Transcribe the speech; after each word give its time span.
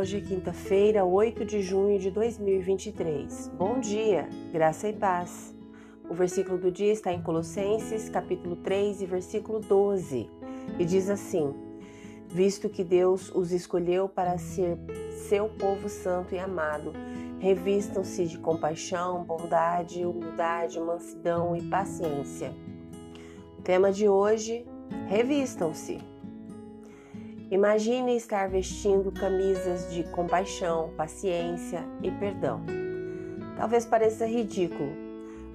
Hoje 0.00 0.16
é 0.16 0.20
quinta-feira, 0.22 1.04
8 1.04 1.44
de 1.44 1.60
junho 1.60 1.98
de 1.98 2.10
2023. 2.10 3.48
Bom 3.48 3.78
dia, 3.80 4.30
graça 4.50 4.88
e 4.88 4.94
paz. 4.94 5.54
O 6.08 6.14
versículo 6.14 6.56
do 6.56 6.72
dia 6.72 6.90
está 6.90 7.12
em 7.12 7.20
Colossenses, 7.20 8.08
capítulo 8.08 8.56
3 8.56 9.02
e 9.02 9.04
versículo 9.04 9.60
12, 9.60 10.30
e 10.78 10.84
diz 10.86 11.10
assim: 11.10 11.52
Visto 12.26 12.70
que 12.70 12.82
Deus 12.82 13.30
os 13.34 13.52
escolheu 13.52 14.08
para 14.08 14.38
ser 14.38 14.78
seu 15.28 15.50
povo 15.50 15.86
santo 15.86 16.34
e 16.34 16.38
amado, 16.38 16.94
revistam-se 17.38 18.24
de 18.24 18.38
compaixão, 18.38 19.22
bondade, 19.22 20.06
humildade, 20.06 20.80
mansidão 20.80 21.54
e 21.54 21.60
paciência. 21.68 22.54
O 23.58 23.60
tema 23.60 23.92
de 23.92 24.08
hoje: 24.08 24.64
revistam-se. 25.08 26.09
Imagine 27.50 28.14
estar 28.14 28.48
vestindo 28.48 29.10
camisas 29.10 29.92
de 29.92 30.04
compaixão, 30.04 30.94
paciência 30.96 31.84
e 32.00 32.08
perdão. 32.08 32.64
Talvez 33.56 33.84
pareça 33.84 34.24
ridículo, 34.24 34.92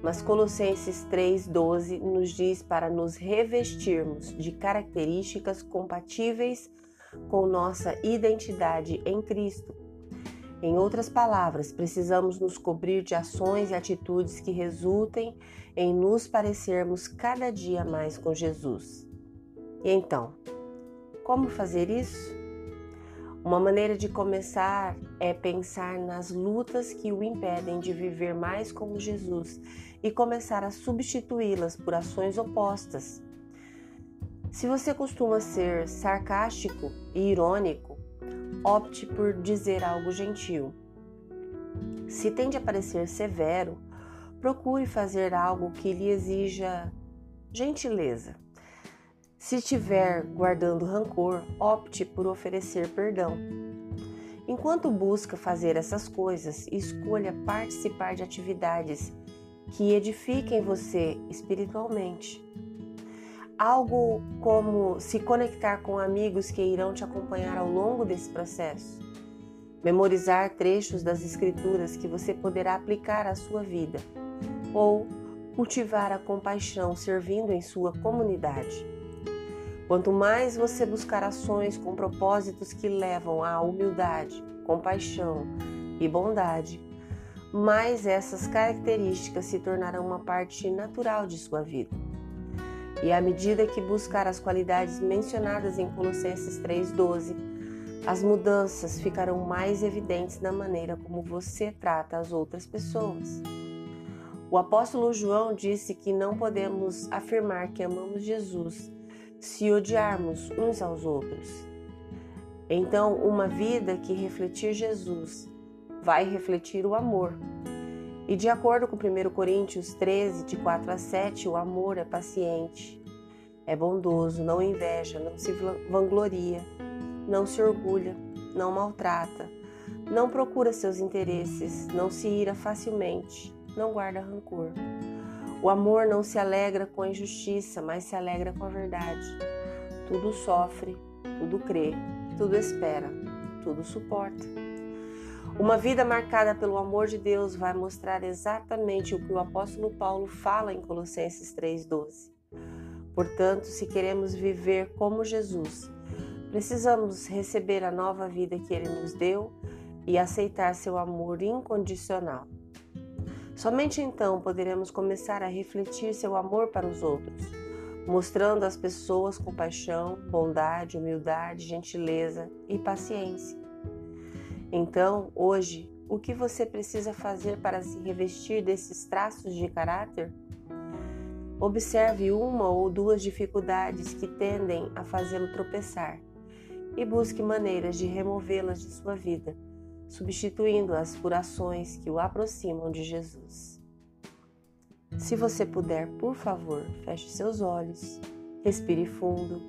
mas 0.02 0.20
Colossenses 0.20 1.06
3,12 1.10 1.98
nos 1.98 2.28
diz 2.32 2.62
para 2.62 2.90
nos 2.90 3.16
revestirmos 3.16 4.36
de 4.36 4.52
características 4.52 5.62
compatíveis 5.62 6.70
com 7.30 7.46
nossa 7.46 7.98
identidade 8.06 9.00
em 9.06 9.22
Cristo. 9.22 9.74
Em 10.60 10.76
outras 10.76 11.08
palavras, 11.08 11.72
precisamos 11.72 12.38
nos 12.38 12.58
cobrir 12.58 13.02
de 13.02 13.14
ações 13.14 13.70
e 13.70 13.74
atitudes 13.74 14.38
que 14.38 14.50
resultem 14.50 15.34
em 15.74 15.94
nos 15.94 16.28
parecermos 16.28 17.08
cada 17.08 17.50
dia 17.50 17.86
mais 17.86 18.18
com 18.18 18.34
Jesus. 18.34 19.08
E 19.82 19.90
então, 19.90 20.34
como 21.26 21.48
fazer 21.48 21.90
isso? 21.90 22.32
Uma 23.44 23.58
maneira 23.58 23.98
de 23.98 24.08
começar 24.08 24.96
é 25.18 25.34
pensar 25.34 25.98
nas 25.98 26.30
lutas 26.30 26.92
que 26.92 27.10
o 27.10 27.20
impedem 27.20 27.80
de 27.80 27.92
viver 27.92 28.32
mais 28.32 28.70
como 28.70 29.00
Jesus 29.00 29.60
e 30.00 30.08
começar 30.08 30.62
a 30.62 30.70
substituí-las 30.70 31.74
por 31.74 31.94
ações 31.94 32.38
opostas. 32.38 33.20
Se 34.52 34.68
você 34.68 34.94
costuma 34.94 35.40
ser 35.40 35.88
sarcástico 35.88 36.92
e 37.12 37.32
irônico, 37.32 37.98
opte 38.62 39.04
por 39.04 39.32
dizer 39.32 39.82
algo 39.82 40.12
gentil. 40.12 40.72
Se 42.06 42.30
tende 42.30 42.56
a 42.56 42.60
parecer 42.60 43.08
severo, 43.08 43.78
procure 44.40 44.86
fazer 44.86 45.34
algo 45.34 45.72
que 45.72 45.92
lhe 45.92 46.08
exija 46.08 46.92
gentileza. 47.52 48.45
Se 49.46 49.54
estiver 49.54 50.24
guardando 50.24 50.84
rancor, 50.84 51.44
opte 51.60 52.04
por 52.04 52.26
oferecer 52.26 52.88
perdão. 52.88 53.38
Enquanto 54.48 54.90
busca 54.90 55.36
fazer 55.36 55.76
essas 55.76 56.08
coisas, 56.08 56.66
escolha 56.72 57.32
participar 57.46 58.16
de 58.16 58.24
atividades 58.24 59.12
que 59.70 59.94
edifiquem 59.94 60.60
você 60.60 61.16
espiritualmente. 61.30 62.44
Algo 63.56 64.20
como 64.40 64.98
se 64.98 65.20
conectar 65.20 65.76
com 65.76 65.96
amigos 65.96 66.50
que 66.50 66.60
irão 66.60 66.92
te 66.92 67.04
acompanhar 67.04 67.56
ao 67.56 67.70
longo 67.70 68.04
desse 68.04 68.28
processo. 68.30 68.98
Memorizar 69.80 70.56
trechos 70.56 71.04
das 71.04 71.24
Escrituras 71.24 71.96
que 71.96 72.08
você 72.08 72.34
poderá 72.34 72.74
aplicar 72.74 73.28
à 73.28 73.36
sua 73.36 73.62
vida. 73.62 74.00
Ou 74.74 75.06
cultivar 75.54 76.10
a 76.10 76.18
compaixão 76.18 76.96
servindo 76.96 77.52
em 77.52 77.62
sua 77.62 77.92
comunidade. 77.92 78.95
Quanto 79.86 80.10
mais 80.10 80.56
você 80.56 80.84
buscar 80.84 81.22
ações 81.22 81.78
com 81.78 81.94
propósitos 81.94 82.72
que 82.72 82.88
levam 82.88 83.44
à 83.44 83.60
humildade, 83.60 84.42
compaixão 84.64 85.46
e 86.00 86.08
bondade, 86.08 86.84
mais 87.52 88.04
essas 88.04 88.48
características 88.48 89.44
se 89.44 89.60
tornarão 89.60 90.04
uma 90.04 90.18
parte 90.18 90.68
natural 90.68 91.28
de 91.28 91.38
sua 91.38 91.62
vida. 91.62 91.96
E 93.00 93.12
à 93.12 93.20
medida 93.20 93.64
que 93.64 93.80
buscar 93.80 94.26
as 94.26 94.40
qualidades 94.40 94.98
mencionadas 94.98 95.78
em 95.78 95.88
Colossenses 95.92 96.58
3,12, 96.58 97.36
as 98.04 98.24
mudanças 98.24 99.00
ficarão 99.00 99.38
mais 99.38 99.84
evidentes 99.84 100.40
na 100.40 100.50
maneira 100.50 100.96
como 100.96 101.22
você 101.22 101.70
trata 101.70 102.18
as 102.18 102.32
outras 102.32 102.66
pessoas. 102.66 103.40
O 104.50 104.58
apóstolo 104.58 105.12
João 105.12 105.54
disse 105.54 105.94
que 105.94 106.12
não 106.12 106.36
podemos 106.36 107.10
afirmar 107.12 107.68
que 107.68 107.84
amamos 107.84 108.22
Jesus 108.22 108.95
se 109.40 109.70
odiarmos 109.70 110.50
uns 110.58 110.80
aos 110.82 111.04
outros. 111.04 111.66
Então, 112.68 113.14
uma 113.14 113.46
vida 113.46 113.96
que 113.96 114.12
refletir 114.12 114.72
Jesus 114.72 115.48
vai 116.02 116.28
refletir 116.28 116.84
o 116.84 116.94
amor. 116.94 117.38
E 118.28 118.34
de 118.34 118.48
acordo 118.48 118.88
com 118.88 118.96
1 118.96 119.30
Coríntios 119.30 119.94
13, 119.94 120.44
de 120.44 120.56
4 120.56 120.90
a 120.90 120.98
7, 120.98 121.48
o 121.48 121.56
amor 121.56 121.96
é 121.96 122.04
paciente, 122.04 123.00
é 123.64 123.76
bondoso, 123.76 124.42
não 124.42 124.60
inveja, 124.60 125.20
não 125.20 125.38
se 125.38 125.52
vangloria, 125.88 126.60
não 127.28 127.46
se 127.46 127.62
orgulha, 127.62 128.16
não 128.54 128.72
maltrata, 128.72 129.48
não 130.10 130.28
procura 130.28 130.72
seus 130.72 130.98
interesses, 130.98 131.86
não 131.88 132.10
se 132.10 132.26
ira 132.26 132.54
facilmente, 132.54 133.54
não 133.76 133.92
guarda 133.92 134.20
rancor. 134.20 134.70
O 135.62 135.70
amor 135.70 136.06
não 136.06 136.22
se 136.22 136.38
alegra 136.38 136.86
com 136.86 137.02
a 137.02 137.08
injustiça, 137.08 137.80
mas 137.80 138.04
se 138.04 138.14
alegra 138.14 138.52
com 138.52 138.64
a 138.64 138.68
verdade. 138.68 139.26
Tudo 140.06 140.32
sofre, 140.32 140.96
tudo 141.38 141.58
crê, 141.60 141.92
tudo 142.36 142.56
espera, 142.56 143.10
tudo 143.64 143.82
suporta. 143.82 144.44
Uma 145.58 145.78
vida 145.78 146.04
marcada 146.04 146.54
pelo 146.54 146.76
amor 146.76 147.06
de 147.06 147.16
Deus 147.16 147.56
vai 147.56 147.72
mostrar 147.72 148.22
exatamente 148.22 149.14
o 149.14 149.26
que 149.26 149.32
o 149.32 149.38
apóstolo 149.38 149.90
Paulo 149.90 150.26
fala 150.26 150.72
em 150.72 150.82
Colossenses 150.82 151.54
3,12. 151.54 152.30
Portanto, 153.14 153.64
se 153.64 153.86
queremos 153.86 154.34
viver 154.34 154.92
como 154.98 155.24
Jesus, 155.24 155.90
precisamos 156.50 157.26
receber 157.26 157.82
a 157.82 157.90
nova 157.90 158.28
vida 158.28 158.58
que 158.58 158.74
ele 158.74 158.88
nos 158.90 159.14
deu 159.14 159.50
e 160.06 160.18
aceitar 160.18 160.74
seu 160.74 160.98
amor 160.98 161.40
incondicional. 161.40 162.46
Somente 163.56 164.02
então 164.02 164.38
poderemos 164.38 164.90
começar 164.90 165.42
a 165.42 165.46
refletir 165.46 166.12
seu 166.12 166.36
amor 166.36 166.68
para 166.68 166.86
os 166.86 167.02
outros, 167.02 167.42
mostrando 168.06 168.64
às 168.64 168.76
pessoas 168.76 169.38
compaixão, 169.38 170.18
bondade, 170.30 170.98
humildade, 170.98 171.66
gentileza 171.66 172.50
e 172.68 172.78
paciência. 172.78 173.58
Então, 174.70 175.32
hoje, 175.34 175.90
o 176.06 176.18
que 176.18 176.34
você 176.34 176.66
precisa 176.66 177.14
fazer 177.14 177.56
para 177.56 177.80
se 177.80 177.98
revestir 178.00 178.62
desses 178.62 179.06
traços 179.06 179.54
de 179.54 179.68
caráter? 179.68 180.30
Observe 181.58 182.30
uma 182.32 182.68
ou 182.68 182.90
duas 182.90 183.22
dificuldades 183.22 184.12
que 184.12 184.26
tendem 184.26 184.92
a 184.94 185.02
fazê-lo 185.02 185.50
tropeçar 185.54 186.20
e 186.94 187.06
busque 187.06 187.42
maneiras 187.42 187.96
de 187.96 188.04
removê-las 188.04 188.80
de 188.80 188.92
sua 188.92 189.14
vida 189.14 189.56
substituindo-as 190.08 191.16
por 191.16 191.32
ações 191.32 191.96
que 191.96 192.10
o 192.10 192.18
aproximam 192.18 192.90
de 192.90 193.02
Jesus. 193.02 193.80
Se 195.18 195.34
você 195.34 195.64
puder, 195.64 196.08
por 196.18 196.34
favor, 196.34 196.84
feche 197.04 197.28
seus 197.28 197.60
olhos, 197.60 198.20
respire 198.64 199.06
fundo 199.06 199.60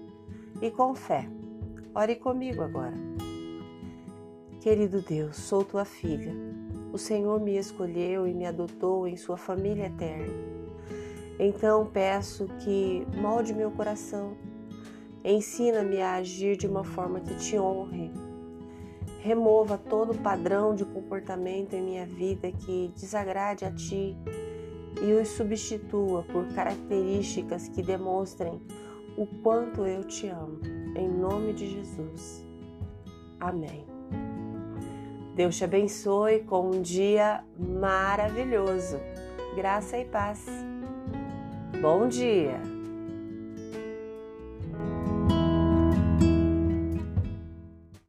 e 0.61 0.69
com 0.69 0.93
fé, 0.93 1.27
ore 1.95 2.15
comigo 2.15 2.61
agora. 2.61 2.95
Querido 4.59 5.01
Deus, 5.01 5.37
sou 5.37 5.63
tua 5.63 5.85
filha. 5.85 6.33
O 6.91 6.97
Senhor 6.97 7.39
me 7.39 7.57
escolheu 7.57 8.27
e 8.27 8.33
me 8.33 8.45
adotou 8.45 9.07
em 9.07 9.15
sua 9.15 9.37
família 9.37 9.85
eterna. 9.85 10.33
Então 11.39 11.85
peço 11.85 12.47
que 12.59 13.05
molde 13.15 13.53
meu 13.53 13.69
coração, 13.71 14.35
ensina-me 15.23 16.01
a 16.01 16.15
agir 16.15 16.57
de 16.57 16.67
uma 16.67 16.83
forma 16.83 17.19
que 17.19 17.35
te 17.35 17.57
honre 17.57 18.11
Remova 19.27 19.77
todo 19.77 20.15
padrão 20.15 20.73
de 20.73 20.85
comportamento 20.85 21.73
em 21.73 21.81
minha 21.81 22.05
vida 22.05 22.49
que 22.49 22.93
desagrade 22.95 23.65
a 23.65 23.71
Ti 23.73 24.15
e 25.01 25.11
os 25.11 25.27
substitua 25.27 26.23
por 26.23 26.47
características 26.53 27.67
que 27.67 27.83
demonstrem 27.83 28.61
o 29.17 29.27
quanto 29.43 29.85
eu 29.85 30.05
te 30.05 30.29
amo. 30.29 30.61
Em 30.95 31.09
nome 31.09 31.51
de 31.51 31.69
Jesus. 31.69 32.45
Amém. 33.37 33.85
Deus 35.35 35.57
te 35.57 35.65
abençoe 35.65 36.45
com 36.45 36.69
um 36.71 36.81
dia 36.81 37.43
maravilhoso. 37.59 38.97
Graça 39.57 39.97
e 39.97 40.05
paz. 40.05 40.45
Bom 41.81 42.07
dia! 42.07 42.76